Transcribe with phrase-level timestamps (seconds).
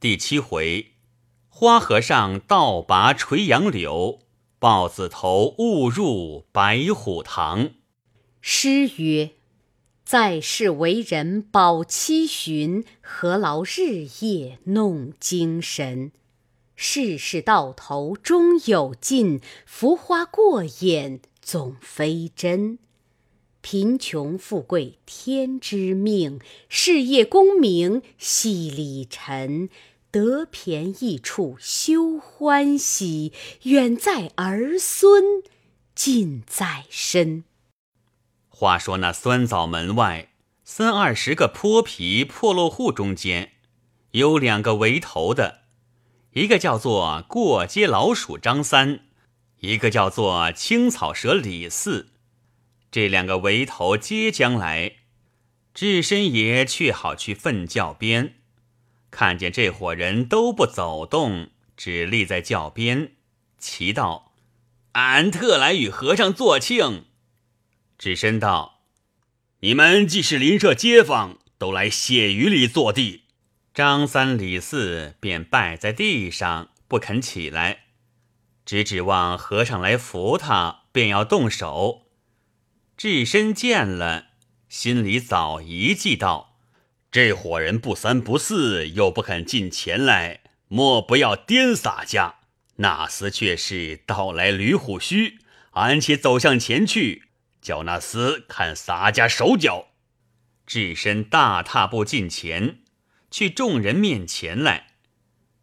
[0.00, 0.92] 第七回，
[1.50, 4.20] 花和尚倒拔垂杨柳，
[4.58, 7.72] 豹子头误入白虎堂。
[8.40, 9.32] 诗曰
[10.02, 16.12] ：“在世为人保七旬，何劳日夜弄精神？
[16.74, 22.78] 世事到头终有尽，浮花过眼总非真。
[23.62, 26.40] 贫穷富贵天之命，
[26.70, 29.68] 事业功名系里尘。
[30.10, 35.42] 得便宜处休欢喜，远在儿孙
[35.94, 37.44] 近在身。”
[38.48, 40.32] 话说那酸枣门外
[40.64, 43.52] 三二十个泼皮破落户中间，
[44.12, 45.62] 有两个围头的，
[46.32, 49.00] 一个叫做过街老鼠张三，
[49.60, 52.10] 一个叫做青草蛇李四。
[52.90, 54.96] 这两个围头接将来，
[55.72, 58.39] 智深爷却好去粪窖边，
[59.10, 63.12] 看见这伙人都不走动，只立在轿边，
[63.58, 64.32] 祈道
[64.92, 67.06] ：“俺特来与和尚作庆。”
[67.98, 68.82] 智深道
[69.60, 73.24] ：“你们既是邻舍街坊，都来谢雨里坐地。”
[73.72, 77.84] 张三李四便拜在地上，不肯起来，
[78.66, 82.06] 只指望和尚来扶他，便要动手。
[82.96, 84.26] 智深见了，
[84.68, 86.49] 心里早一计道
[87.10, 92.36] ：“这伙人不三不四，又不肯进前来，莫不要颠洒家。
[92.76, 95.38] 那厮却是到来驴虎须，
[95.72, 97.24] 俺且走向前去。”
[97.60, 99.88] 叫那厮看洒家手脚，
[100.66, 102.78] 智深大踏步进前，
[103.30, 104.92] 去众人面前来。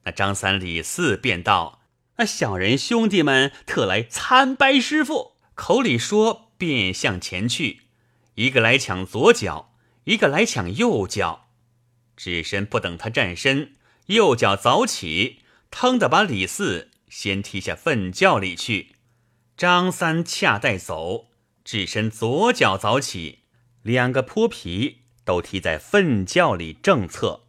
[0.04, 1.82] 那张三李四便道
[2.18, 7.84] ：“那小人兄弟们特来参拜师傅。”口里说，便向前去。
[8.36, 9.74] 一个来抢左脚，
[10.08, 11.50] 一个来抢右脚。
[12.16, 13.74] 智深不等他站身，
[14.06, 18.96] 右脚早起，腾的把李四先踢下粪窖里去。
[19.58, 21.28] 张三恰待走。
[21.66, 23.40] 智深左脚早起，
[23.82, 27.42] 两个泼皮都踢在粪窖里正侧。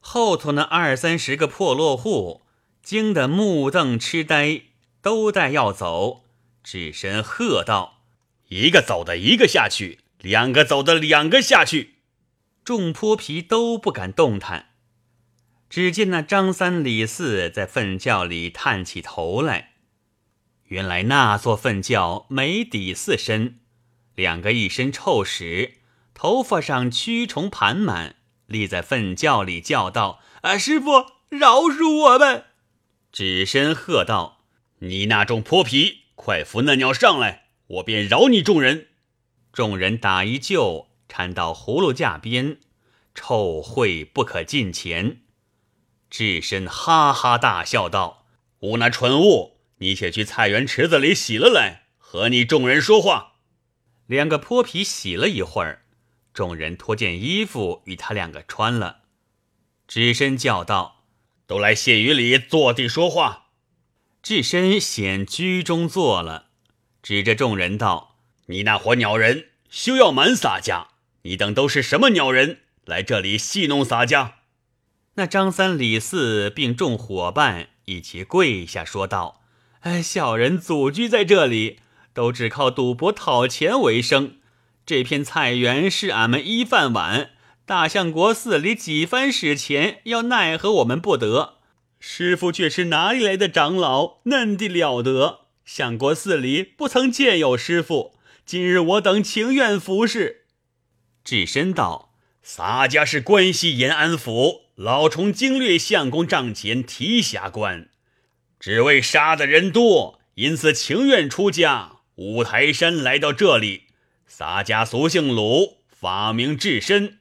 [0.00, 2.42] 后头那二三十个破落户
[2.82, 4.62] 惊得目瞪痴呆，
[5.00, 6.24] 都待要走。
[6.64, 8.02] 智深喝道
[8.50, 11.94] ：“一个走的一个下去，两个走的两个下去。”
[12.64, 14.70] 众泼皮都不敢动弹。
[15.68, 19.72] 只见那张三李四在粪窖里探起头来。
[20.68, 23.58] 原来那座粪窖没底四深，
[24.14, 25.78] 两个一身臭屎，
[26.14, 32.44] 头发上蛆虫盘满，立在粪窖里叫道：“啊，师傅，饶恕我们！”
[33.12, 34.44] 只身喝道
[34.80, 38.88] ：“你那众泼皮，快扶那鸟上来，我便饶你众人。”
[39.54, 42.58] 众人打一救，搀到葫芦架边，
[43.14, 45.20] 臭秽不可近前。
[46.10, 48.26] 智深哈哈大笑道
[48.58, 53.34] ：“吾那蠢物！”你且去菜园池子里洗了来，和你众人说话。
[54.06, 55.84] 两个泼皮洗了一会儿，
[56.32, 59.02] 众人脱件衣服与他两个穿了。
[59.86, 61.04] 智深叫道
[61.46, 63.50] ：“都来谢雨里坐地说话。”
[64.20, 66.46] 智深显居中坐了，
[67.00, 68.13] 指着众人道
[68.46, 70.88] ：“你那伙鸟人，休要瞒洒家！
[71.22, 74.34] 你等都是什么鸟人，来这里戏弄洒家？”
[75.16, 79.42] 那张三李四并众伙伴一起跪下说道。
[79.80, 81.78] 哎，小人祖居在这里，
[82.12, 84.38] 都只靠赌博讨钱为生。
[84.84, 87.30] 这片菜园是俺们一饭碗，
[87.64, 91.54] 大相国寺里几番使钱，要奈何我们不得。
[92.00, 95.46] 师傅却是哪里来的长老，嫩的了得。
[95.64, 98.13] 相国寺里不曾见有师傅，
[98.46, 100.42] 今日我等情愿服侍。
[101.24, 107.88] 智深道：“洒家是关西延安府老虫经略相公帐前提辖官。”
[108.60, 111.92] 只为杀的人多，因此情愿出家。
[112.16, 113.84] 五台山来到这里，
[114.26, 117.20] 洒家俗姓鲁，法名智深。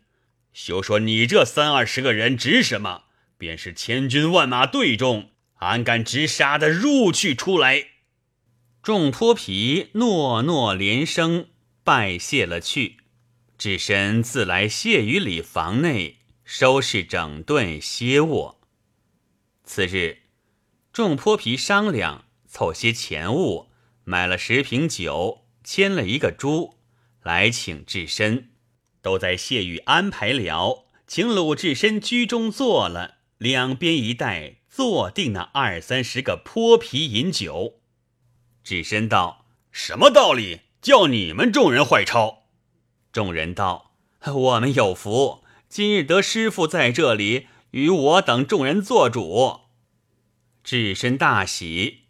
[0.51, 3.03] 休说你这三二十个人值什么，
[3.38, 7.85] 便是千军万马队中，俺敢直杀的入去出来。
[8.84, 11.47] 众泼皮诺诺连声
[11.85, 12.97] 拜谢了去。
[13.58, 18.59] 智深自来谢于里房内收拾整顿歇卧。
[19.64, 20.24] 次日。
[20.91, 23.70] 众泼皮商量，凑些钱物，
[24.03, 26.76] 买了十瓶酒，牵了一个猪，
[27.22, 28.50] 来请智深。
[29.02, 37.79] 都在谢玉安排了，请鲁智深居中坐了，两边一带坐定那二三十个泼皮饮酒。
[38.64, 40.62] 智深道：“什么道理？
[40.82, 42.44] 叫你们众人坏抄？”
[43.12, 43.92] 众人道
[44.26, 49.62] ：“我们有福，今日得师傅在这里，与我等众人做主。”
[50.64, 52.04] 智深大喜，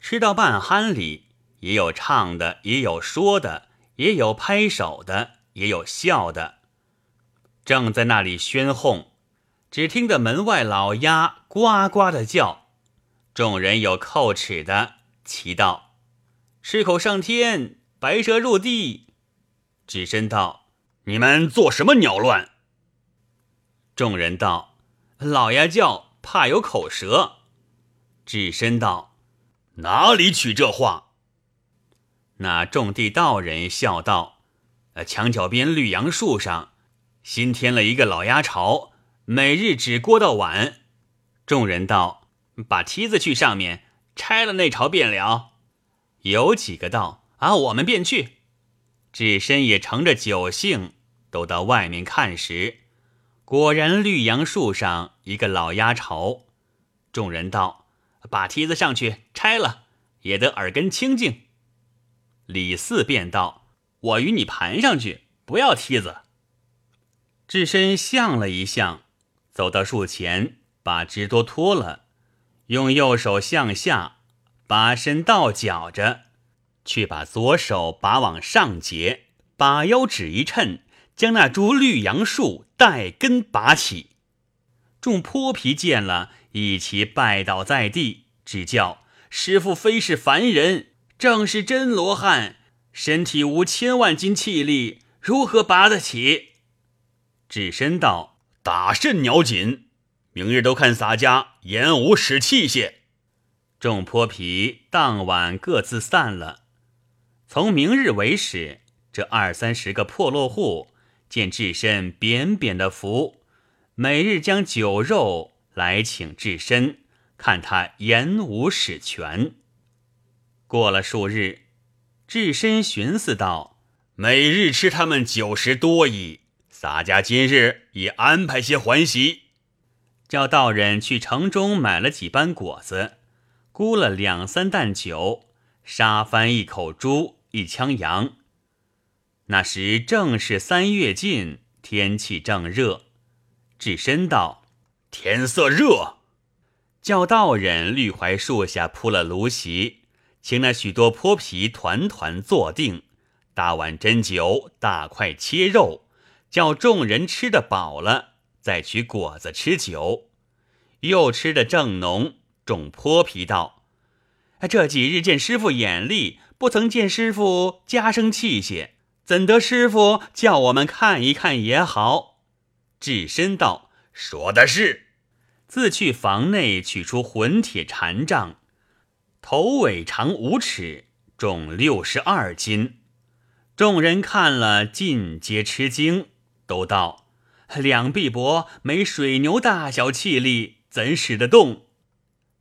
[0.00, 1.26] 吃到半酣里，
[1.60, 6.56] 也有唱的，也有说的，也有拍手的，也有笑的。
[7.64, 9.12] 正在那里喧哄，
[9.70, 12.66] 只听得门外老鸭呱呱的叫。
[13.32, 15.89] 众人有叩齿的，齐道
[16.62, 19.14] ：“吃口上天，白蛇入地。”
[19.86, 20.66] 智深道
[21.04, 22.50] ：“你们做什么鸟乱？”
[23.96, 24.76] 众人道
[25.18, 27.38] ：“老爷叫，怕有口舌。”
[28.24, 29.16] 智深道
[29.76, 31.08] ：“哪里取这话？”
[32.38, 34.44] 那种地道人笑道
[34.94, 36.72] ：“呃，墙角边绿杨树上，
[37.22, 38.92] 新添了一个老鸭巢，
[39.24, 40.80] 每日只过到晚。”
[41.44, 42.28] 众人道
[42.68, 43.84] ：“把梯子去上面
[44.14, 45.48] 拆了那巢便了。”
[46.22, 48.38] 有几个道：“啊，我们便去。”
[49.12, 50.92] 智深也乘着酒兴，
[51.30, 52.78] 都到外面看时，
[53.44, 56.44] 果然绿杨树上一个老鸭巢。
[57.12, 57.78] 众人道。
[58.28, 59.84] 把梯子上去拆了，
[60.22, 61.44] 也得耳根清净。
[62.44, 63.66] 李四便道
[64.00, 66.18] ：“我与你盘上去，不要梯子。”
[67.48, 69.04] 智深向了一向，
[69.52, 72.04] 走到树前，把枝多脱了，
[72.66, 74.18] 用右手向下，
[74.70, 76.26] 把身倒绞着，
[76.84, 79.22] 却把左手把往上截，
[79.56, 80.82] 把腰指一抻，
[81.16, 84.10] 将那株绿杨树带根拔起。
[85.00, 86.30] 众泼皮见了。
[86.52, 92.54] 一齐拜倒在地，只叫师傅非是凡人，正是真罗汉，
[92.92, 96.50] 身体无千万斤气力，如何拔得起？
[97.48, 99.86] 智深道：“打甚鸟紧，
[100.32, 102.94] 明日都看洒家演武使器械。”
[103.80, 106.60] 众泼皮当晚各自散了。
[107.48, 108.82] 从明日为始，
[109.12, 110.92] 这二三十个破落户
[111.28, 113.42] 见智深扁扁的福，
[113.96, 115.50] 每日将酒肉。
[115.74, 116.98] 来请智深
[117.38, 119.52] 看他言无使权。
[120.66, 121.60] 过了数日，
[122.26, 123.80] 智深寻思道
[124.16, 129.42] ：“每日吃他们酒食多矣，洒家今日已安排些欢喜，
[130.28, 133.18] 叫道人去城中买了几班果子，
[133.80, 135.46] 沽了两三担酒，
[135.84, 138.36] 杀翻一口猪，一枪羊。
[139.46, 143.06] 那时正是三月尽，天气正热。”
[143.80, 144.66] 智深道。
[145.10, 146.18] 天色热，
[147.00, 150.00] 叫道人绿槐树下铺了炉席，
[150.42, 153.04] 请那许多泼皮团团坐定，
[153.54, 156.04] 大碗斟酒，大块切肉，
[156.50, 160.28] 叫众人吃得饱了，再取果子吃酒。
[161.00, 162.34] 又吃得正浓，
[162.70, 163.82] 众泼皮道
[164.70, 168.90] ：“这几日见师傅眼力，不曾见师傅加生器械，
[169.24, 172.38] 怎得师傅叫我们看一看也好？”
[173.00, 173.90] 智深道。
[174.12, 175.06] 说的是，
[175.66, 178.60] 自去房内取出混铁禅杖，
[179.42, 181.06] 头尾长五尺，
[181.36, 183.00] 重六十二斤。
[183.74, 186.26] 众人看了，尽皆吃惊，
[186.68, 187.32] 都道
[187.74, 191.86] ：“两臂膊没水牛大小气力，怎使得动？”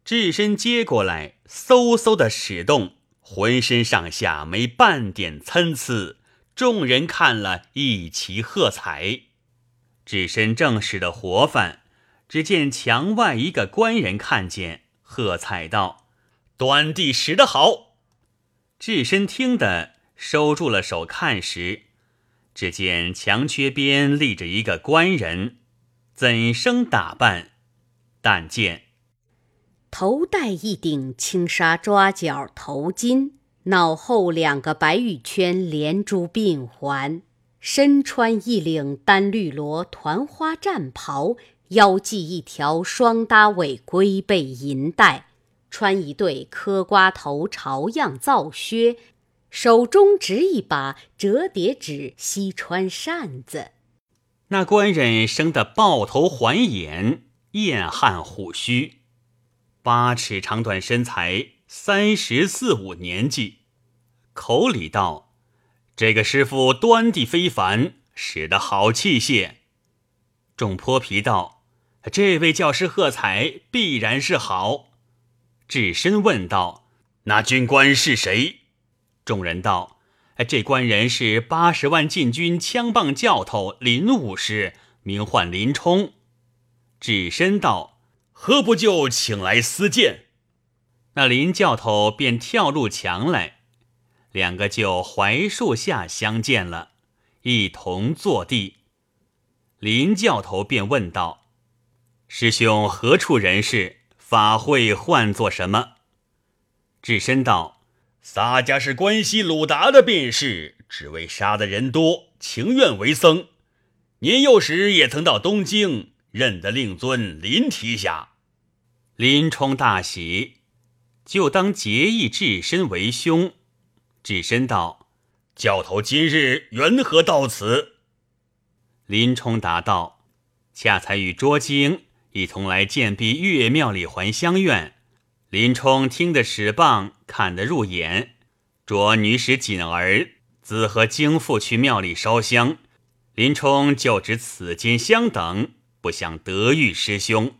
[0.09, 6.17] 智深接过来，嗖嗖的使动，浑身上下没半点参差。
[6.55, 9.19] 众人看了一齐喝彩。
[10.07, 11.83] 智深正使的活泛，
[12.27, 16.07] 只见墙外一个官人看见，喝彩道
[16.57, 17.93] ：“端地使得好！”
[18.79, 21.83] 智深听得，收住了手看时，
[22.55, 25.57] 只见墙缺边立着一个官人，
[26.15, 27.51] 怎生打扮？
[28.21, 28.85] 但见
[29.91, 33.31] 头戴一顶青纱抓角头巾，
[33.63, 37.21] 脑后两个白玉圈连珠鬓环。
[37.59, 41.35] 身穿一领单绿罗团花战袍，
[41.69, 45.25] 腰系一条双搭尾龟背银带，
[45.69, 48.95] 穿一对磕瓜头朝样皂靴，
[49.49, 53.71] 手中执一把折叠纸西川扇子。
[54.49, 58.98] 那官人生得豹头环眼，燕汉虎须，
[59.89, 63.61] 八尺长短身材，三十四五年纪，
[64.33, 65.33] 口里道。
[65.95, 69.53] 这个师傅端地非凡，使得好器械。
[70.55, 71.63] 众泼皮道
[72.13, 74.89] ：“这位教师喝彩，必然是好。”
[75.67, 76.87] 智深问道
[77.25, 78.59] ：“那军官是谁？”
[79.25, 79.97] 众人道
[80.47, 86.13] ：“这官人是八十万禁军枪棒教头林武师，名唤林冲。”
[87.01, 87.97] 智深道
[88.41, 90.27] ：“何不就请来私见？”
[91.15, 93.57] 那林教头便跳入墙来。
[94.31, 96.91] 两个就槐树下相见了，
[97.41, 98.77] 一同坐地。
[99.79, 101.47] 林教头便问道
[102.29, 103.97] ：“师兄何处人士？
[104.17, 105.95] 法会唤作什么？”
[107.03, 107.81] 智深道
[108.21, 113.49] ：“洒家是关西鲁达的便是，只为杀的人多，情愿为僧。
[114.19, 118.29] 年幼时也曾到东京，认得令尊林提辖。”
[119.15, 120.57] 林冲大喜，
[121.25, 123.53] 就当结义智身为兄。
[124.23, 125.09] 智深道
[125.55, 127.95] ：“教头今日缘何到此？”
[129.07, 130.25] 林冲答道
[130.73, 134.95] ：“恰才与卓经一同来见壁岳庙里还乡愿。
[135.49, 138.35] 林冲听得使棒，看得入眼。
[138.85, 140.29] 着女使锦儿
[140.61, 142.77] 自和经父去庙里烧香，
[143.33, 145.71] 林冲就知此间相等，
[146.01, 147.55] 不想得遇师兄。”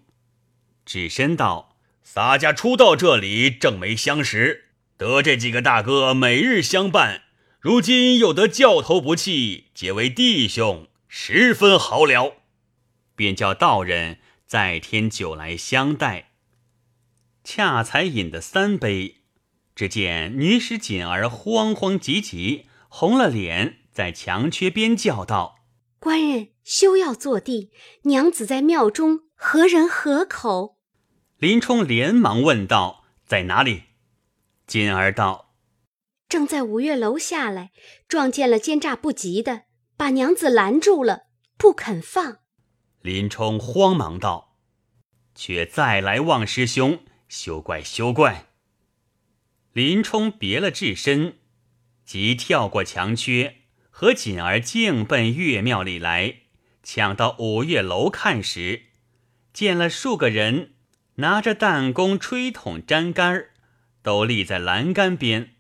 [0.86, 4.66] 智深道：“洒家初到这里，正没相识。”
[4.98, 7.24] 得这几个大哥每日相伴，
[7.62, 12.42] 如今又得教头不弃，结为弟兄，十分好了。
[13.16, 16.32] 便叫道人再添酒来相待。
[17.46, 19.22] 恰才饮的三杯，
[19.74, 25.60] 只见女使锦儿慌慌急急，红了脸，在墙缺边叫道
[26.00, 27.72] ：“官人休要坐地，
[28.04, 30.78] 娘子在庙中，何人何口？”
[31.40, 33.86] 林冲连忙问道：“在哪里？”
[34.68, 35.56] 锦儿道
[36.30, 37.72] ：“正在五岳楼下来，
[38.08, 39.64] 撞见了奸诈不及的，
[39.98, 41.24] 把娘子拦住了，
[41.58, 42.38] 不肯放。”
[43.02, 44.56] 林冲慌忙道
[45.34, 48.46] ：“却再来望师兄，休怪休怪。”
[49.74, 51.40] 林冲别了智深，
[52.06, 56.39] 即跳过墙缺，和锦儿径奔岳庙里来。
[56.92, 58.86] 抢到五岳楼看时，
[59.54, 60.74] 见了数个人
[61.18, 63.50] 拿着弹弓、吹筒、粘杆。
[64.02, 65.56] 都立在栏杆边，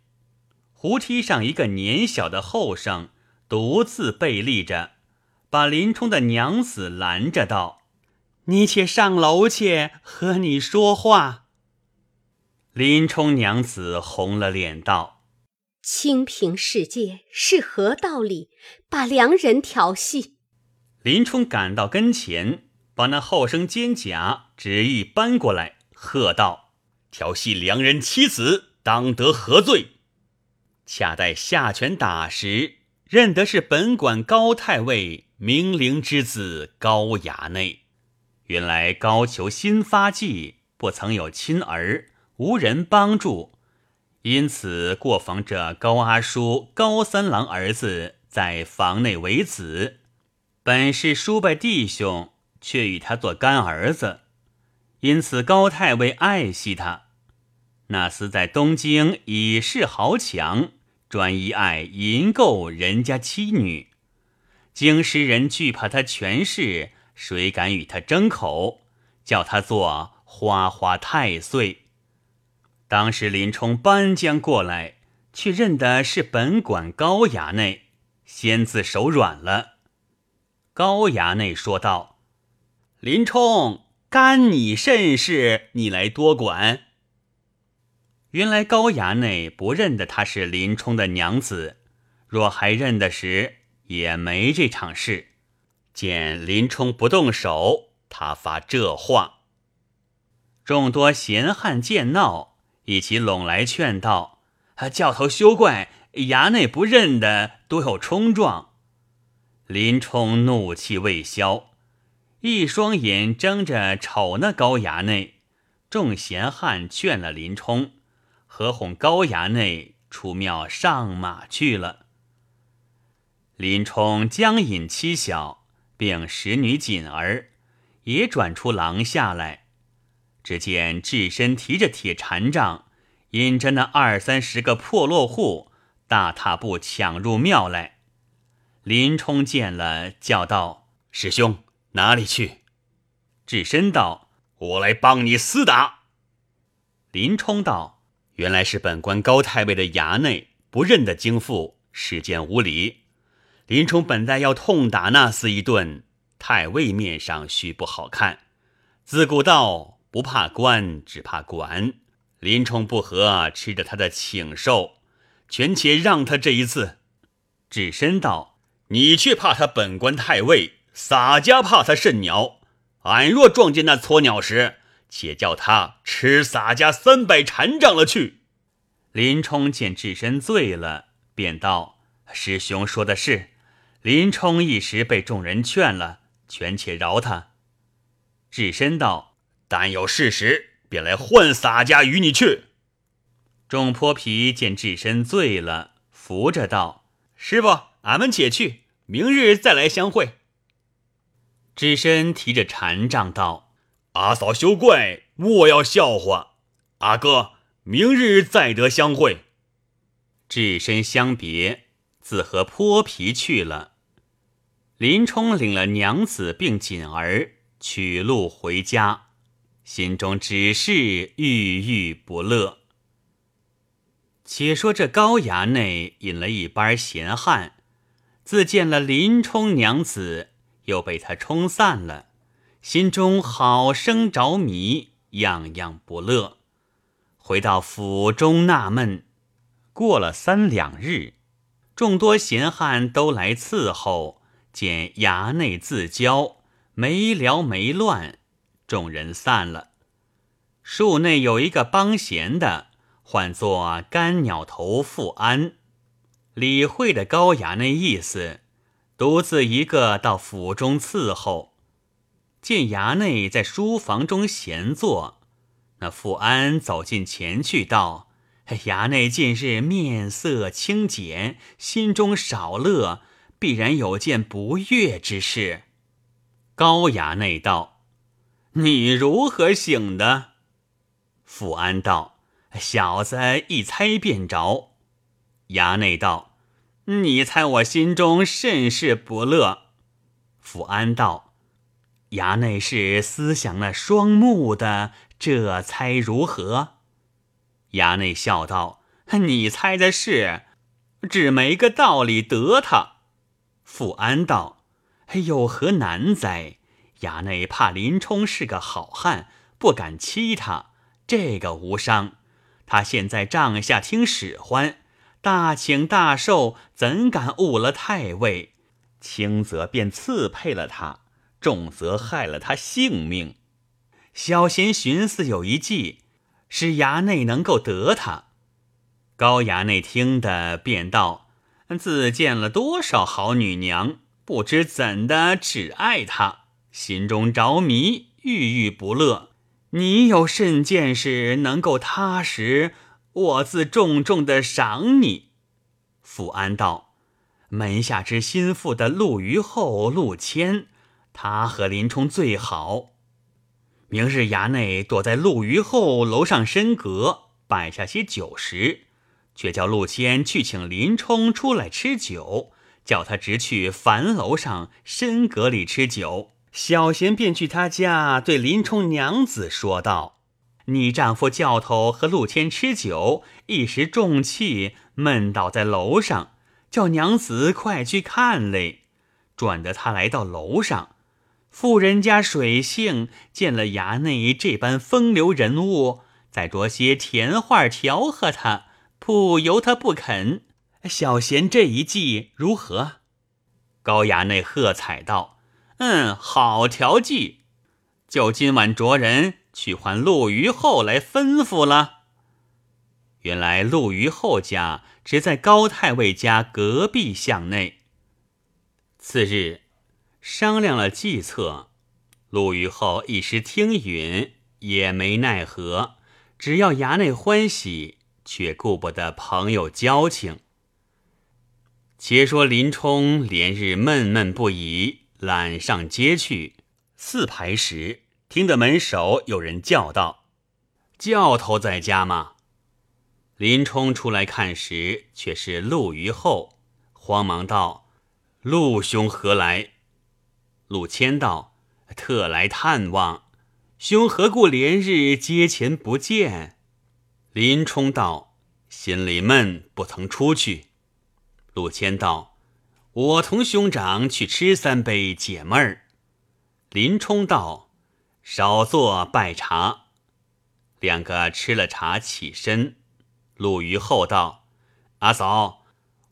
[0.73, 3.09] 湖梯上一个年小的后生
[3.47, 4.93] 独自背立着，
[5.51, 7.83] 把林冲的娘子拦着道
[8.45, 11.45] ：“你且上楼去，和你说话。”
[12.73, 15.21] 林冲娘子红了脸道
[15.83, 18.49] ：“清平世界是何道理？
[18.89, 20.37] 把良人调戏。”
[21.01, 22.63] 林冲赶到跟前，
[22.93, 26.71] 把那后生肩甲执意搬过来，喝道。
[27.11, 29.87] 调戏良人妻子，当得何罪？
[30.85, 32.75] 恰待下拳打时，
[33.07, 37.85] 认得是本馆高太尉明灵之子高衙内。
[38.47, 43.53] 原来高俅新发迹，不曾有亲儿，无人帮助，
[44.23, 49.99] 因此过逢这高阿叔高三郎儿子在房内为子，
[50.69, 54.19] 本是叔伯弟兄，却与他做干儿子。
[54.99, 57.05] 因此，高太尉爱惜他。
[57.87, 60.69] 那厮在东京以势豪强，
[61.09, 63.87] 专一爱淫购人家妻女。
[64.71, 68.81] 京师人惧怕他权势，谁敢与他争口？
[69.25, 71.85] 叫他做花花太岁。
[72.87, 74.97] 当时林冲搬将过来，
[75.33, 77.85] 却认的是本馆高衙内，
[78.23, 79.78] 先自手软了。
[80.79, 82.19] 高衙内说道
[83.01, 85.67] ：“林冲。”干你甚事？
[85.73, 86.83] 你来多管。
[88.31, 91.81] 原来高衙内不认得他是林冲的娘子，
[92.29, 93.57] 若还认得时，
[93.87, 95.33] 也没这场事。
[95.93, 99.39] 见林冲不动手，他发这话。
[100.63, 102.55] 众多闲汉见闹，
[102.85, 104.39] 一起拢来劝道
[104.93, 108.67] ：“教头休怪，衙内不认得，多有冲撞。”
[109.71, 111.69] 林冲怒气未消。
[112.39, 115.41] 一双眼睁着瞅那高衙内，
[115.91, 117.91] 众闲汉劝了林冲，
[118.47, 122.07] 合哄高衙内出庙上马去了。
[123.57, 125.63] 林冲将引妻小，
[125.95, 127.49] 并使女锦儿，
[128.05, 129.65] 也转出廊下来。
[130.41, 132.85] 只见智深提着铁禅杖，
[133.31, 135.71] 引着那二三十个破落户，
[136.07, 137.98] 大踏步抢入庙来。
[138.89, 141.59] 林冲见了，叫道：“师兄！”
[141.93, 142.61] 哪里去？
[143.45, 146.05] 智深道：“我来帮你厮打。”
[147.13, 148.01] 林冲道
[148.37, 153.01] ：“原来是本官高太尉的衙内不认得京父，世间无礼。
[153.67, 156.03] 林冲本待要痛打那厮一顿，
[156.39, 158.39] 太尉面上须不好看。
[159.05, 161.93] 自古道不怕官，只怕管。
[162.39, 164.93] 林冲不和，吃着他的请受，
[165.47, 166.97] 权且让他这一次。”
[167.69, 168.48] 智深道
[168.89, 172.59] ：“你却怕他本官太尉？”洒家怕他甚鸟，
[173.03, 174.75] 俺若撞见那撮鸟时，
[175.07, 178.41] 且叫他吃洒家三百禅杖了去。
[179.13, 181.99] 林冲见智深醉了，便道
[182.33, 183.51] ：“师兄说的是。”
[184.01, 187.51] 林冲一时被众人劝了，权且饶他。
[188.51, 192.63] 智深道：“但有事实，便来换洒家与你去。”
[193.69, 197.05] 众泼皮见智深醉了，扶着道
[197.35, 198.78] ：“师傅，俺们且去，
[199.11, 200.35] 明日再来相会。”
[201.75, 203.73] 智深提着禅杖道
[204.13, 206.57] ：“阿嫂休怪，莫要笑话。
[206.99, 209.45] 阿哥，明日再得相会。”
[210.47, 211.85] 智深相别，
[212.21, 213.93] 自和泼皮去了。
[214.97, 219.29] 林冲领了娘子并锦儿，取路回家，
[219.83, 222.79] 心中只是郁郁不乐。
[224.43, 227.77] 且说这高衙内引了一班闲汉，
[228.49, 230.49] 自见了林冲娘子，
[230.85, 232.29] 又被他冲散了，
[232.81, 236.57] 心中好生着迷，样样不乐。
[237.37, 239.27] 回到府中纳闷。
[239.93, 241.35] 过了三两日，
[241.95, 244.41] 众多闲汉都来伺候，
[244.73, 246.57] 见衙内自交，
[246.95, 248.39] 没聊没乱，
[248.87, 249.91] 众人散了。
[250.81, 252.87] 树内有一个帮闲的，
[253.21, 255.73] 唤作干鸟头富安，
[256.59, 258.59] 理会的高衙内意思，
[259.17, 261.73] 独自一个到府中伺候。
[262.61, 265.39] 见衙内在书房中闲坐，
[265.99, 268.27] 那富安走近前去道。
[268.85, 273.21] 衙内近日面色清简，心中少乐，
[273.57, 275.83] 必然有件不悦之事。
[276.75, 278.03] 高衙内道
[278.73, 280.51] ：“你如何醒的？”
[281.43, 282.35] 富安道
[282.79, 283.37] ：“小子
[283.69, 284.91] 一猜便着。”
[285.69, 286.48] 衙内道
[287.09, 289.85] ：“你猜我心中甚是不乐？”
[290.61, 291.53] 富安道
[292.31, 296.99] ：“衙内是思想那双目的，这猜如何？”
[297.93, 299.01] 衙内笑道
[299.41, 300.61] ：“你猜的是，
[301.27, 303.13] 只没个道理得他。”
[303.83, 304.83] 富安道
[305.33, 306.77] ：“有何难哉？
[307.21, 309.49] 衙内怕林冲是个好汉，
[309.79, 310.91] 不敢欺他，
[311.25, 312.33] 这个无伤。
[312.85, 314.98] 他现在帐下听使唤，
[315.41, 318.73] 大请大受，怎敢误了太尉？
[319.19, 321.21] 轻则便赐配了他，
[321.59, 323.55] 重则害了他性命。
[324.33, 326.19] 小贤寻思有一计。”
[326.71, 328.49] 使衙内能够得他，
[329.35, 331.49] 高衙内听得便道
[331.97, 339.49] ：“自见了多少好女娘，不知怎的只爱他，心中着迷，郁郁不乐。
[339.89, 342.93] 你有甚见识能够踏实，
[343.33, 345.49] 我自重重的赏你。”
[346.21, 347.13] 富安道
[347.69, 350.87] ：“门下之心腹的陆虞后陆谦，
[351.33, 353.09] 他和林冲最好。”
[354.11, 359.01] 明日衙内躲在陆虞后楼上深阁，摆下些酒食，
[359.53, 362.71] 却叫陆谦去请林冲出来吃酒，
[363.05, 366.53] 叫他直去樊楼上深阁里吃酒。
[366.71, 370.38] 小贤便去他家，对林冲娘子说道
[370.89, 376.51] ：“你丈夫教头和陆谦吃酒，一时中气，闷倒在楼上，
[376.91, 379.01] 叫娘子快去看嘞。”
[379.55, 381.15] 转得他来到楼上。
[381.69, 388.85] 富人家水性，见了衙内这般风流人物，再着些甜话调和他，
[389.19, 390.63] 不由他不肯。
[391.03, 393.17] 小贤这一计如何？
[394.01, 395.59] 高衙内喝彩道
[395.99, 397.59] ：“嗯，好调计，
[398.27, 402.23] 就今晚着人去唤陆虞后来吩咐了。”
[403.41, 407.99] 原来陆虞后家只在高太尉家隔壁巷内。
[409.17, 409.81] 次日。
[410.41, 411.89] 商量了计策，
[412.49, 416.15] 陆虞后一时听允，也没奈何。
[416.57, 420.59] 只要衙内欢喜，却顾不得朋友交情。
[422.17, 426.75] 且说林冲连日闷闷不已，懒上街去。
[427.17, 430.45] 四排时，听得门首有人叫道
[431.19, 432.53] ：“教头在家吗？”
[433.57, 436.79] 林冲出来看时，却是陆虞后，
[437.13, 438.09] 慌忙道
[438.63, 439.91] ：“陆兄何来？”
[440.89, 441.75] 陆谦道
[442.17, 443.43] ：“特来探望，
[443.99, 446.75] 兄何故连日街前不见？”
[447.53, 448.55] 林冲道
[448.89, 450.87] ：“心里闷，不曾出去。”
[451.75, 452.57] 陆谦道
[453.13, 456.07] ：“我同兄长去吃三杯解闷儿。”
[456.89, 457.88] 林冲道
[458.51, 460.05] ：“少坐拜茶。”
[460.99, 462.95] 两个吃了茶，起身。
[463.55, 464.65] 陆虞后道
[465.19, 465.85] ：“阿嫂，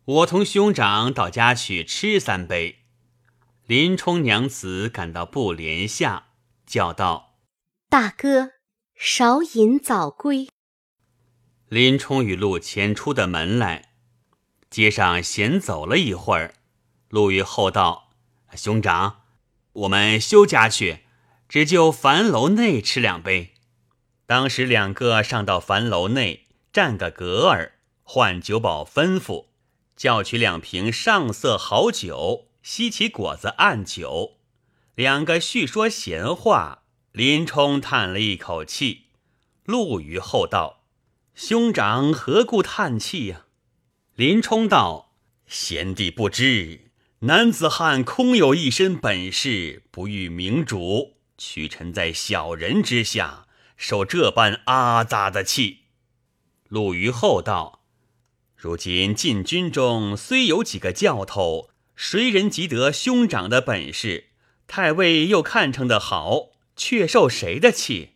[0.04, 2.80] 我同兄长到家去吃三杯。”
[3.68, 6.30] 林冲娘子感到不怜下，
[6.66, 7.36] 叫道
[7.88, 8.54] ：“大哥，
[8.96, 10.50] 少饮早归。”
[11.70, 13.92] 林冲与陆谦出的门来，
[14.72, 16.56] 街上闲走了一会儿。
[17.10, 18.10] 陆虞后道
[18.58, 19.22] ：“兄长，
[19.74, 21.04] 我们休家去，
[21.50, 23.54] 只就樊楼内吃两杯。
[24.26, 29.46] 当时两个上到樊楼内，占个格儿，换酒保吩咐，
[29.96, 34.38] 叫取两瓶上色好酒，吸起果子暗酒。
[34.96, 39.06] 两个叙说闲话，林冲叹了一口气。
[39.64, 40.84] 陆虞后道
[41.36, 43.46] ：“兄长何故叹气呀？”
[44.16, 45.14] 林冲道
[45.46, 53.44] ：“贤弟不知，男子汉空有一身本事，不遇明主，屈臣在小人之下。”
[53.78, 55.82] 受这般阿杂的气，
[56.68, 57.84] 陆虞后道
[58.58, 64.30] ：“如今禁军中虽有几个教头，谁人及得兄长的本事？
[64.66, 68.16] 太尉又看成的好，却受谁的气？”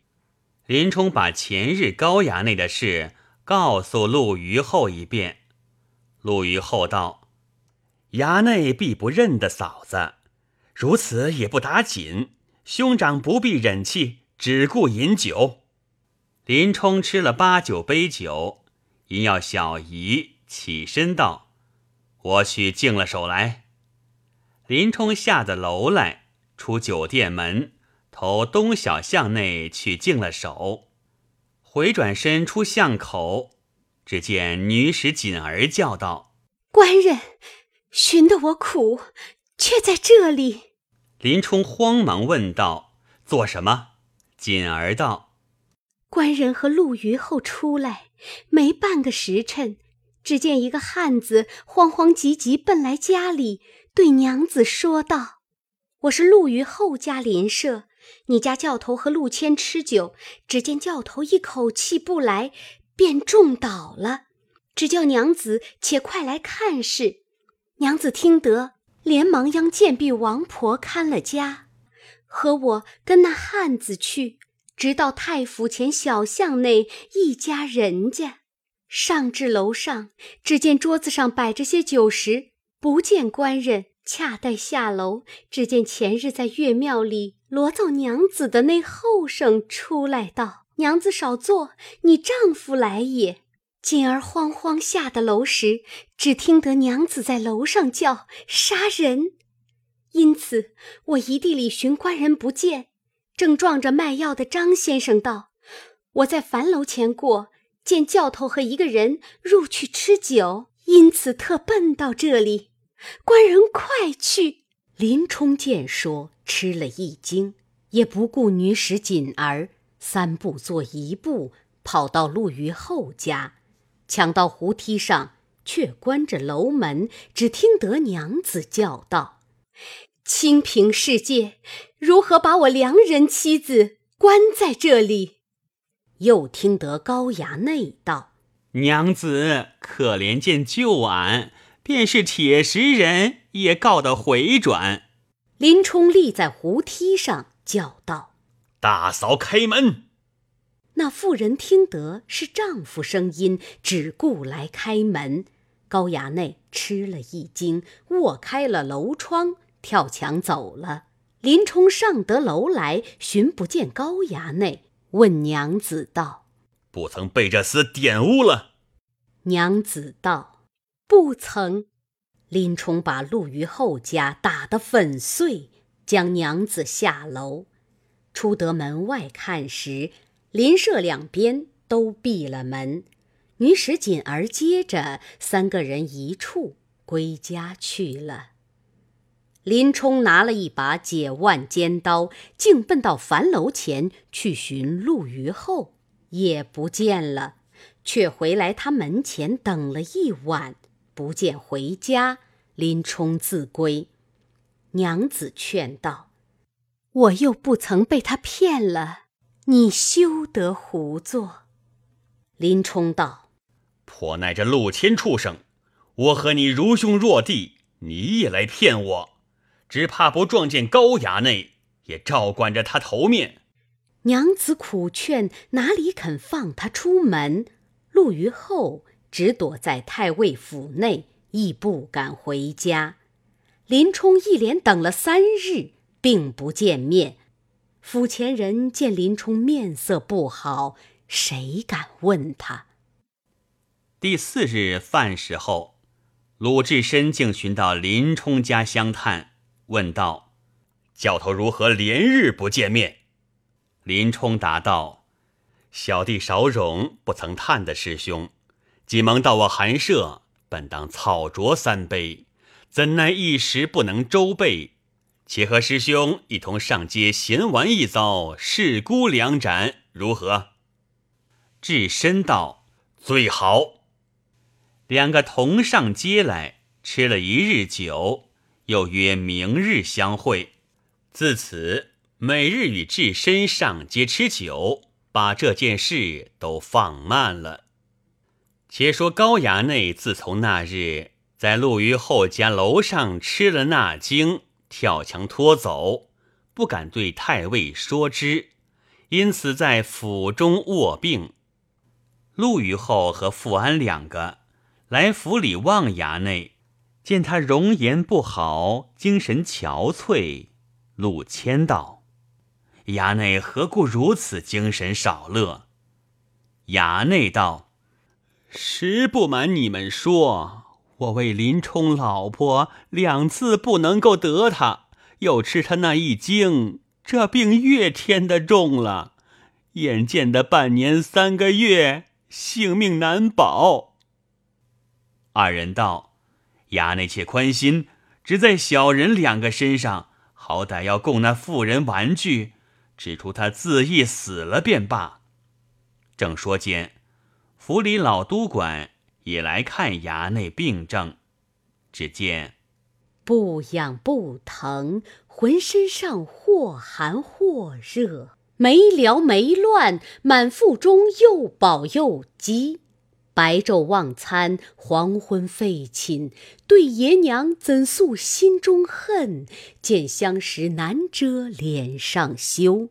[0.66, 5.42] 林冲把前日高衙内的事告诉陆虞后一遍。
[6.24, 7.28] 陆虞后道
[8.14, 10.16] ：“衙内必不认得嫂子，
[10.74, 12.32] 如此也不打紧。
[12.64, 15.66] 兄长不必忍气。”只顾饮酒，
[16.48, 18.66] 林冲吃了八九杯酒，
[19.10, 21.52] 因要小姨起身道
[22.24, 23.66] ：“我去净了手来。”
[24.66, 27.74] 林冲下得楼来，出酒店门，
[28.10, 30.88] 投东小巷内去净了手，
[31.62, 33.52] 回转身出巷口，
[34.04, 36.34] 只见女使锦儿叫道
[36.74, 37.20] ：“官人，
[37.92, 39.02] 寻得我苦，
[39.56, 40.62] 却在这里。”
[41.22, 42.96] 林冲慌忙问道
[43.28, 43.90] ：“做什么？”
[44.40, 45.36] 锦儿道
[46.10, 48.08] ：“官人和陆虞后出来，
[48.50, 49.78] 没半个时辰，
[50.24, 53.62] 只见一个汉子慌慌急急奔来家里，
[53.94, 55.42] 对娘子说道
[56.02, 57.84] ：‘我是陆虞后家邻舍，
[58.26, 60.16] 你家教头和陆谦吃酒，
[60.48, 62.52] 只见教头一口气不来，
[62.96, 64.22] 便中倒了，
[64.74, 67.18] 只叫娘子且快来看事。’
[67.78, 71.68] 娘子听得，连忙央贱婢王婆看了家。”
[72.26, 74.40] 和我跟那汉子去，
[74.78, 78.40] 直到太府前小巷内一家人家，
[78.88, 80.12] 上至楼上，
[80.44, 83.86] 只见桌子上摆着些酒食，不见官人。
[84.04, 93.42] 恰待下楼，只见前日在岳庙里罗造娘子的那后生出来道：“娘子少坐，你丈夫来也。”
[93.82, 95.82] 锦儿慌慌下的楼时，
[96.16, 99.34] 只听得娘子在楼上叫：“杀人！”
[100.14, 100.74] 因此，
[101.06, 102.88] 我一地里寻官人不见，
[103.36, 105.52] 正撞着卖药的张先生道
[106.14, 107.48] ：“我在樊楼前过，
[107.84, 112.70] 见教头和一个人入去吃酒，因此特奔到这里。
[113.26, 114.66] 官人快去！”
[114.96, 117.56] 林冲见说，吃了一惊，
[117.90, 123.56] 也不顾女使锦儿，三步做一步，跑到陆虞后家，
[124.12, 125.32] 抢到胡梯上，
[125.64, 129.40] 却关着楼门，只听得娘子叫道。
[130.26, 131.54] 清平世界，
[131.98, 135.38] 如何把我良人妻子关在这里？
[136.18, 138.34] 又听得高衙内道
[138.76, 145.04] ：“娘子可怜见救俺，便是铁石人也告得回转。”
[145.58, 148.34] 林冲立在胡梯上叫道
[148.82, 150.04] ：“大嫂开门！”
[150.96, 155.46] 那妇人听得是丈夫声音，只顾来开门。
[155.88, 159.56] 高衙内吃了一惊，握开了楼窗。
[159.82, 161.06] 跳墙走了。
[161.42, 166.46] 林冲上得楼来，寻不见高衙内，问娘子道
[166.92, 168.76] ：“不曾被这厮玷污了？”
[169.44, 170.66] 娘子道
[171.08, 171.86] ：“不曾。”
[172.48, 175.70] 林冲把陆虞后家打得粉碎，
[176.06, 177.66] 将娘子下楼，
[178.34, 180.12] 出得门外看时，
[180.52, 183.04] 邻舍两边都闭了门。
[183.58, 188.50] 女使锦儿接着三个人一处归家去了。
[189.64, 195.94] 林冲拿了一把解腕尖刀，竟奔到樊楼前去寻陆虞后，
[196.32, 197.58] 也不见了，
[198.04, 200.76] 却回来他门前等了一晚，
[201.14, 202.40] 不见回家。
[202.74, 204.08] 林冲自归，
[204.92, 206.32] 娘子劝道
[207.12, 209.21] ：“我又不曾被他骗了，
[209.66, 211.64] 你休得胡作。”
[212.58, 213.50] 林冲道
[214.06, 215.58] ：“颇奈这陆谦畜生，
[216.16, 219.30] 我和你如兄若弟，你也来骗我。”
[219.90, 221.72] 只怕不撞见高衙内，
[222.06, 223.60] 也照管着他头面。
[224.22, 227.66] 娘子苦劝，哪里肯放他出门？
[228.12, 233.18] 陆虞后只躲在太尉府内，亦不敢回家。
[233.86, 235.90] 林冲一连等了三日，
[236.22, 237.36] 并不见面。
[238.02, 240.96] 府前人见林冲面色不好，
[241.28, 242.88] 谁敢问他？
[244.20, 246.00] 第四日饭时候，
[246.58, 249.52] 鲁智深竟寻到林冲家相探。
[249.88, 250.54] 问道
[251.14, 253.20] ：“教头如何连日不见面？”
[254.04, 255.26] 林冲答道
[255.92, 258.50] ：“小弟少冗，不曾探的师兄。
[259.06, 262.46] 急忙到我寒舍，本当草酌三杯，
[262.90, 264.96] 怎奈一时不能周备。
[265.54, 270.70] 且和师兄一同上街闲玩一遭，试孤两盏，如何？”
[271.82, 272.86] 智深道
[273.22, 274.06] ：“最好。”
[275.08, 278.46] 两个同上街来，吃了一日酒，
[278.86, 280.76] 又约明日相会。
[281.34, 285.02] 自此每日与智深上街吃酒，
[285.34, 287.84] 把这件事都放慢了。
[288.88, 294.62] 且说高衙内自从那日在陆虞后家楼上吃了那惊，
[294.92, 296.28] 跳墙脱走，
[296.74, 298.72] 不敢对太尉说知，
[299.30, 301.54] 因此在府中卧病。
[302.56, 304.60] 陆虞后和富安两个。
[305.08, 306.76] 来府里望衙内，
[307.24, 310.68] 见他容颜不好，精神憔悴。
[311.16, 312.24] 陆谦道
[313.08, 315.88] ：“衙内何故如此精神少乐？”
[316.88, 317.92] 衙内道
[318.70, 320.81] ：“实不瞒你们说，
[321.22, 325.06] 我为林冲老婆两次不能够得他，
[325.40, 329.34] 又吃他那一惊，这病越添的重了。
[329.94, 334.16] 眼见的半年三个月，性命难保。”
[335.54, 336.34] 二人道
[336.92, 338.08] ：“衙内且宽心，
[338.44, 342.74] 只在小人两个身上，好歹要供那妇人玩具，
[343.16, 345.42] 指出他自缢死了便罢。”
[346.36, 347.12] 正说间，
[347.78, 349.12] 府里老督管
[349.44, 351.36] 也来看衙内病症，
[352.12, 352.76] 只见
[353.44, 363.00] 不痒不疼，浑身上或寒或热，没缭没乱，满腹中又饱又饥。
[363.54, 366.52] 白昼忘餐，黄昏废寝，
[366.88, 369.66] 对爷娘怎诉心中恨？
[370.02, 373.10] 见相识难遮脸上羞，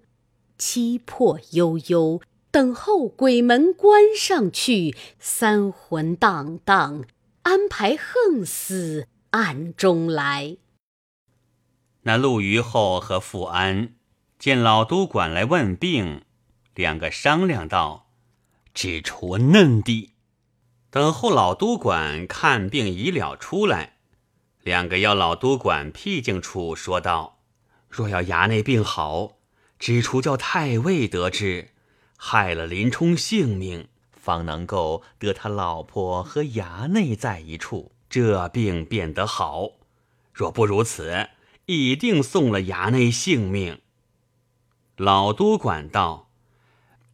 [0.59, 7.05] 凄迫悠悠，等候鬼门关上去，三魂荡荡，
[7.43, 10.57] 安排横死暗中来。
[12.03, 13.95] 那陆虞后和富安
[14.39, 16.23] 见老督管来问病，
[16.75, 18.11] 两个商量道
[18.75, 20.15] ：“只除嫩地。”
[20.91, 23.99] 等候老督管看病已了出来，
[24.63, 27.39] 两个要老督管僻静处说道
[27.89, 29.37] ：“若要衙内病好，
[29.79, 31.69] 只除叫太尉得知，
[32.23, 39.71] 害了林冲性命，方能够得他老婆和衙内在一处，这病变得好。
[40.35, 41.31] 若不如此，
[41.65, 43.81] 一定送了衙内性命。”
[44.97, 46.29] 老督管道：“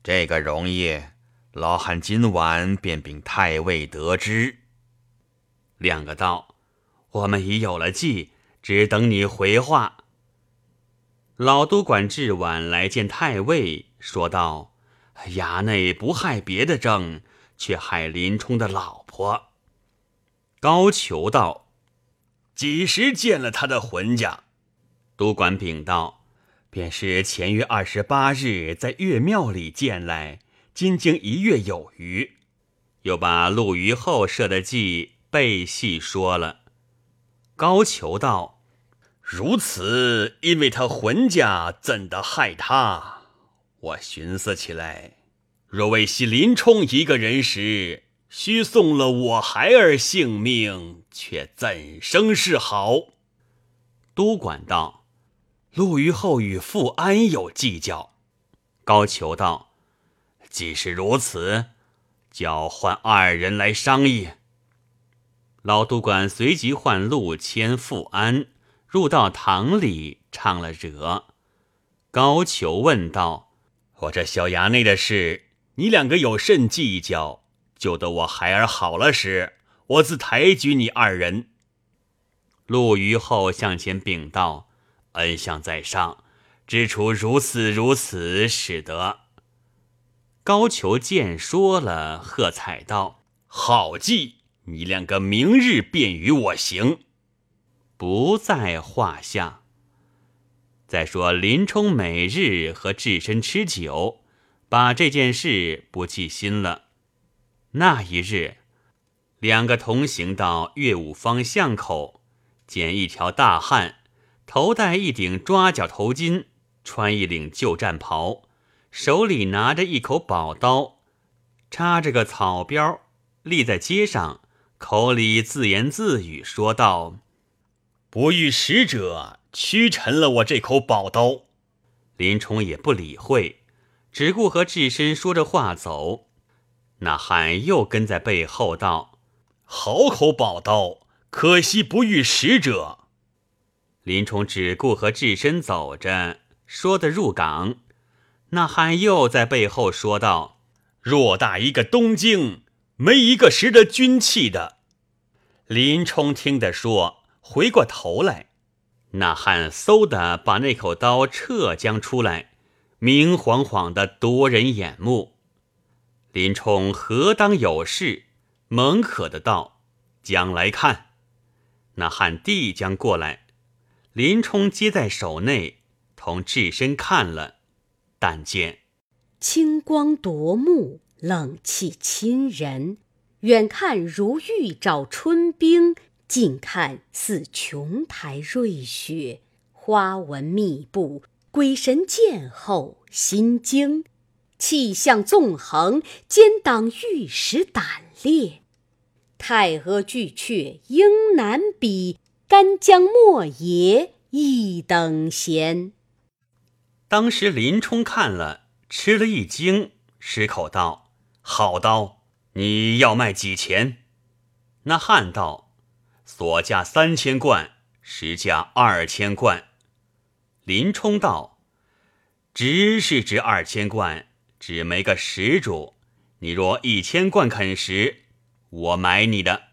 [0.02, 1.00] 这个容易。”
[1.54, 4.58] 老汉今晚便禀太尉得知。
[5.78, 6.56] 两个道
[7.12, 9.98] ：“我们已有了计，只等你回话。”
[11.36, 14.74] 老督管至晚来见太尉，说道
[15.30, 17.22] ：“衙内不害别的正，
[17.56, 19.48] 却害林冲的老婆。”
[20.60, 21.68] 高俅道
[22.54, 24.44] ：“几时见了他的魂家？”
[25.16, 26.24] 都管禀道
[26.70, 30.40] ：“便是前月二十八日在岳庙里见来。”
[30.76, 32.36] 今经一月有余，
[33.00, 36.60] 又把陆虞后设的计背细说了。
[37.56, 38.60] 高俅道
[39.22, 43.15] ：“如此，因为他浑家怎的害他？
[43.86, 45.12] 我寻思起来，
[45.68, 53.12] 若为惜林冲一个人时，须送了我孩儿性命，却怎生是好？”
[54.12, 55.04] 都管道
[55.72, 58.14] ：“陆虞后与富安有计较。”
[58.82, 59.74] 高俅道。
[60.50, 61.66] 既是如此，
[62.30, 64.30] 叫唤二人来商议。
[65.62, 68.46] 老督管随即唤陆谦、富安
[68.88, 71.26] 入到堂里，唱了惹。
[72.10, 73.45] 高俅问道
[74.00, 77.42] ：“我这小衙内的事，你两个有甚计较？
[77.78, 79.54] 就得我孩儿好了时，
[79.86, 81.48] 我自抬举你二人。”
[82.66, 84.68] 陆虞后向前禀道
[85.12, 86.24] ：“恩相在上，
[86.66, 89.20] 知出如此如此，使得。”
[90.42, 94.36] 高俅见说了，喝彩道：“好计！
[94.64, 97.00] 你两个明日便与我行，
[97.96, 99.62] 不在话下。
[100.96, 104.22] 再说林冲每日和智深吃酒，
[104.70, 106.84] 把这件事不记心了。
[107.72, 108.56] 那一日，
[109.38, 112.22] 两个同行到岳武方巷口，
[112.66, 113.96] 见一条大汉，
[114.46, 116.46] 头戴一顶抓脚头巾，
[116.82, 118.44] 穿一领旧战袍。
[118.90, 121.00] 手里拿着一口宝刀，
[121.70, 123.02] 插着个草标，
[123.42, 124.40] 立在街上，
[124.78, 127.18] 口里自言自语说道
[128.08, 131.46] ：“不遇使者，屈臣了我这口宝刀。”
[132.18, 133.62] 林冲也不理会，
[134.12, 136.28] 只顾和智深说着话走，
[136.98, 139.18] 那汉又跟在背后道
[139.64, 140.98] ：“好口宝刀，
[141.30, 143.06] 可惜不遇使者。”
[144.04, 147.76] 林冲只顾和智深走着，说的入港。
[148.50, 150.60] 那汉又在背后说道
[151.02, 152.62] ：“偌大一个东京，
[152.96, 154.76] 没一个识得军器的。”
[155.66, 158.45] 林冲听得说，回过头来，
[159.18, 162.50] 那汉嗖的把那口刀撤将出来，
[162.98, 165.32] 明晃晃的夺人眼目。
[166.32, 168.24] 林冲何当有事，
[168.68, 169.80] 猛可的道
[170.22, 171.06] ：“将来看。”
[171.96, 173.46] 那汉递将过来。
[174.12, 175.78] 林冲接在手内，
[176.14, 177.56] 同智深看了，
[178.18, 178.80] 但见
[179.40, 182.98] 清光夺目，冷气侵人。
[183.40, 185.94] 远看如玉照春冰，
[186.28, 189.40] 近看似琼台瑞雪。
[189.72, 194.04] 花纹密布，鬼神见后心惊。
[194.58, 197.84] 气象纵横，兼当玉石胆
[198.22, 198.62] 裂。
[199.38, 202.18] 太阿巨阙应难比。
[202.48, 205.90] 干将莫邪一等闲。
[207.08, 211.10] 当时林冲看了，吃了一惊，失口道
[211.42, 214.04] ：“好刀，你要卖几钱？”
[214.84, 215.65] 那汉道
[216.38, 217.70] ：“所价三千贯，
[218.02, 219.68] 实价二千贯。”
[220.64, 221.62] 林冲道
[222.52, 224.26] ：“值是值二千贯，
[224.60, 225.94] 只没个实主。
[226.40, 228.24] 你若一千贯肯食，
[228.68, 229.68] 我买你的。”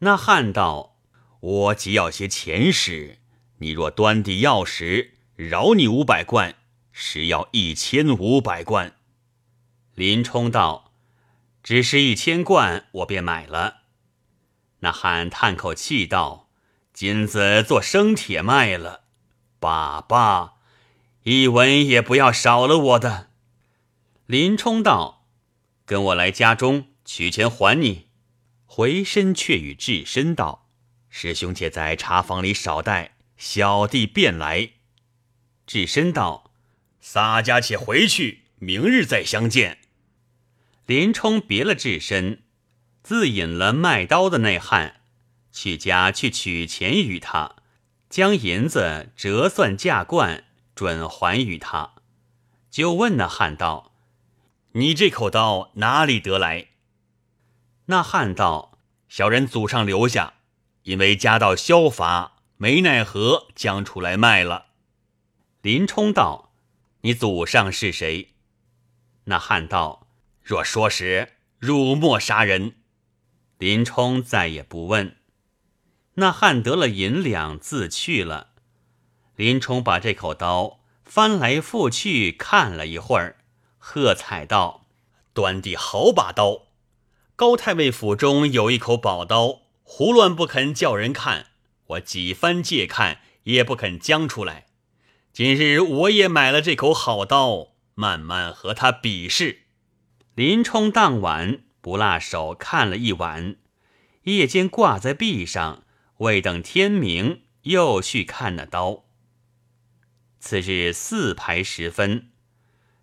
[0.00, 0.98] 那汉道。
[1.40, 3.18] 我即要些钱使，
[3.58, 6.56] 你若端地要食，饶你五百贯，
[6.92, 8.94] 实要一千五百贯。
[9.94, 10.92] 林冲道
[11.62, 13.84] ：“只是一千贯，我便买了。”
[14.86, 16.48] 那汉叹口气道
[16.94, 19.02] ：“金子做生铁卖了，
[19.58, 20.58] 罢罢，
[21.24, 23.30] 一文也不要少了我的。”
[24.26, 25.26] 林冲道
[25.84, 28.06] ：“跟我来家中取钱还你。”
[28.64, 30.68] 回身却与智深道。
[31.08, 34.70] 师兄且在茶房里少待，小弟便来。
[35.66, 36.52] 智深道
[37.00, 39.78] ：“洒家且回去，明日再相见。”
[40.86, 42.44] 林冲别了智深，
[43.06, 45.02] 自引了卖刀的那汉
[45.52, 47.54] 去家去取钱与他，
[48.10, 50.42] 将银子折算价贯，
[50.74, 51.92] 准还与他。
[52.68, 53.92] 就问那汉道
[54.74, 56.70] ：“你这口刀哪里得来？”
[57.86, 60.34] 那汉道：“小人祖上留下。”
[60.82, 64.66] 因为家道消乏，没奈何，将出来卖了。
[65.62, 66.52] 林冲道
[67.02, 68.34] ：“你祖上是谁？”
[69.26, 70.08] 那汉道
[70.42, 72.74] ：“若说时，辱没杀人。”
[73.58, 75.16] 林冲再也不问。
[76.14, 78.48] 那汉得了银两，自去了。
[79.34, 83.36] 林冲把这口刀翻来覆去看了一会儿，
[83.78, 84.86] 喝彩道
[85.34, 86.68] ：“端地好把刀！
[87.34, 91.46] 高太尉府中有一口宝刀。”胡乱不肯叫人看，
[91.86, 94.66] 我几番借看也不肯将出来。
[95.32, 99.60] 今日我也买了这口好刀，慢慢和他比试。
[100.34, 103.54] 林冲当晚不落手看了一晚，
[104.24, 105.84] 夜间挂在壁上，
[106.16, 109.04] 未等天明，又去看那刀。
[110.40, 112.32] 次日四排时分，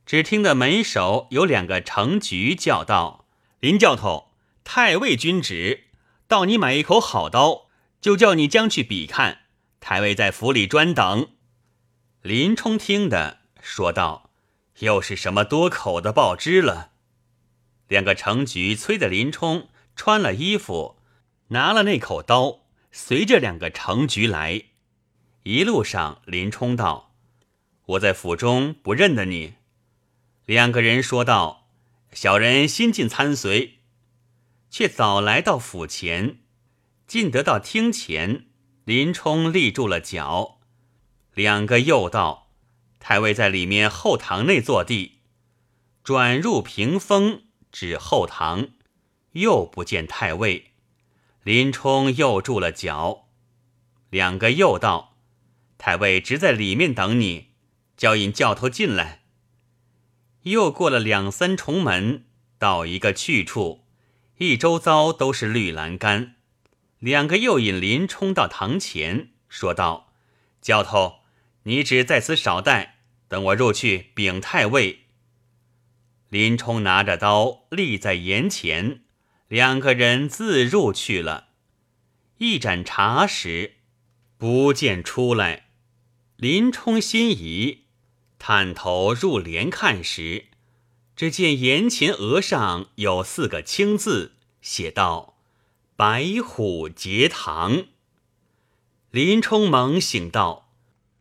[0.06, 3.26] 只听得门首有两个程局叫道
[3.62, 4.34] ：“林教头，
[4.66, 5.86] 太尉君旨。”
[6.28, 7.70] 到你买一口好刀，
[8.02, 9.44] 就叫你将去比看。
[9.80, 11.30] 太尉在府里专等。
[12.22, 14.32] 林冲听得，说道
[14.80, 16.90] ：“又是什么多口的报知了？”
[17.94, 20.98] 两个程局催的林冲穿了衣服，
[21.50, 24.64] 拿了那口刀，随着两个程局来。
[25.44, 27.14] 一路上，林冲道
[27.86, 29.58] ：“我在府中不认得你。”
[30.48, 31.68] 两个人说道
[32.14, 33.82] ：“小人新进参随。”
[34.72, 36.40] 却早来到府前，
[37.06, 38.48] 进得到厅前，
[38.86, 40.60] 林冲立住了脚。
[41.36, 42.50] 两个又道
[43.00, 45.20] ：“太尉在里面后堂内坐地。”
[46.04, 47.43] 转入屏风，
[47.74, 48.70] 指后堂，
[49.32, 50.74] 又不见太尉。
[51.44, 53.28] 林冲又住了脚。
[54.12, 55.18] 两个又道
[55.80, 57.50] ：“太尉直在里面等你，
[57.98, 59.24] 叫引教头进来。”
[60.44, 62.26] 又过了两三重门，
[62.60, 63.88] 到一个去处。
[64.38, 66.36] 一周遭都是绿栏杆，
[67.00, 70.14] 两个又引林冲到堂前，说道
[70.62, 71.22] ：“教头，
[71.64, 75.00] 你只在此少待，等我入去禀太尉。”
[76.34, 79.02] 林冲拿着刀立在檐前，
[79.48, 81.50] 两个人自入去了。
[82.40, 83.74] 一盏茶时，
[84.40, 85.68] 不见出来。
[86.38, 87.84] 林冲心疑，
[88.40, 90.46] 探头入帘看时，
[91.16, 95.38] 只见檐前额上有四个青字，写道
[95.96, 97.86] ：“白虎节堂。”
[99.12, 100.72] 林冲猛醒道：“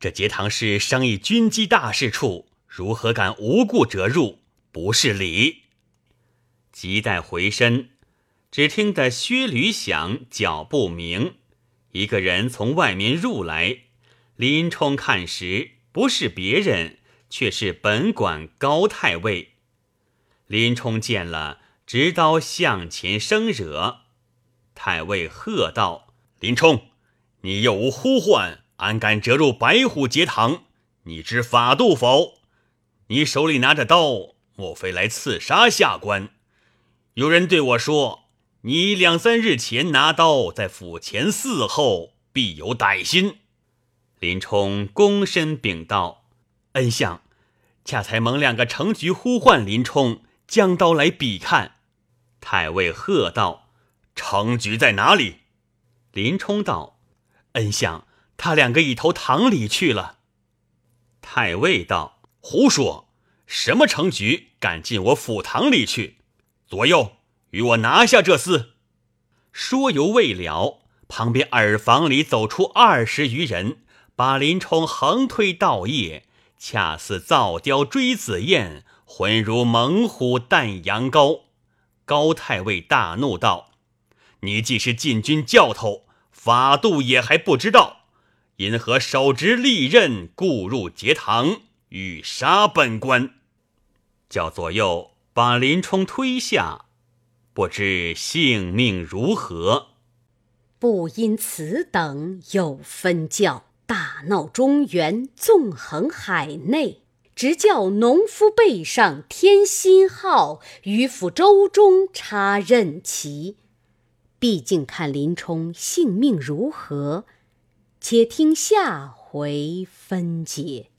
[0.00, 4.38] 这节堂是商议军机大事处，如何敢无故折入？
[4.72, 5.66] 不是礼。”
[6.72, 7.90] 急待回身，
[8.50, 11.36] 只听得靴履响，脚步鸣，
[11.92, 13.82] 一个人从外面入来。
[14.34, 16.98] 林冲看时，不是别人。
[17.32, 19.54] 却是本馆高太尉。
[20.46, 24.02] 林冲见了，执刀向前生惹。
[24.74, 26.90] 太尉喝道：“林冲，
[27.40, 30.64] 你又无呼唤，安敢折入白虎节堂？
[31.04, 32.34] 你知法度否？
[33.06, 36.30] 你手里拿着刀，莫非来刺杀下官？
[37.14, 38.28] 有人对我说，
[38.62, 43.38] 你两三日前拿刀在府前伺候，必有歹心。”
[44.20, 46.24] 林冲躬身禀道。
[46.72, 47.22] 恩相，
[47.84, 51.76] 恰才蒙两个程局呼唤林冲，将刀来比看。
[52.40, 53.68] 太尉喝道
[54.16, 55.40] ：“程局在哪里？”
[56.12, 56.98] 林冲道
[57.52, 60.18] ：“恩相，他两个已投堂里去了。”
[61.20, 63.11] 太尉道：“胡说！
[63.54, 66.16] 什么成局敢进我府堂里去？
[66.66, 67.16] 左右，
[67.50, 68.68] 与我拿下这厮！”
[69.52, 73.82] 说犹未了，旁边耳房里走出二十余人，
[74.16, 76.24] 把林冲横推倒夜。
[76.58, 81.42] 恰似造雕追紫燕，浑如猛虎啖羊羔。
[82.06, 83.72] 高太尉大怒道
[84.40, 88.06] ：“你既是禁军教头，法度也还不知道，
[88.56, 93.34] 因何手执利刃，故入节堂，欲杀本官？”
[94.32, 96.86] 叫左右把林冲推下，
[97.52, 99.88] 不知性命如何。
[100.78, 103.66] 不因此等有分教。
[103.84, 107.02] 大闹中原，纵横海内，
[107.34, 113.58] 直叫农夫背上添新号，渔夫舟中插任旗。
[114.38, 117.26] 毕竟看林冲性命如何，
[118.00, 120.91] 且听下回分解。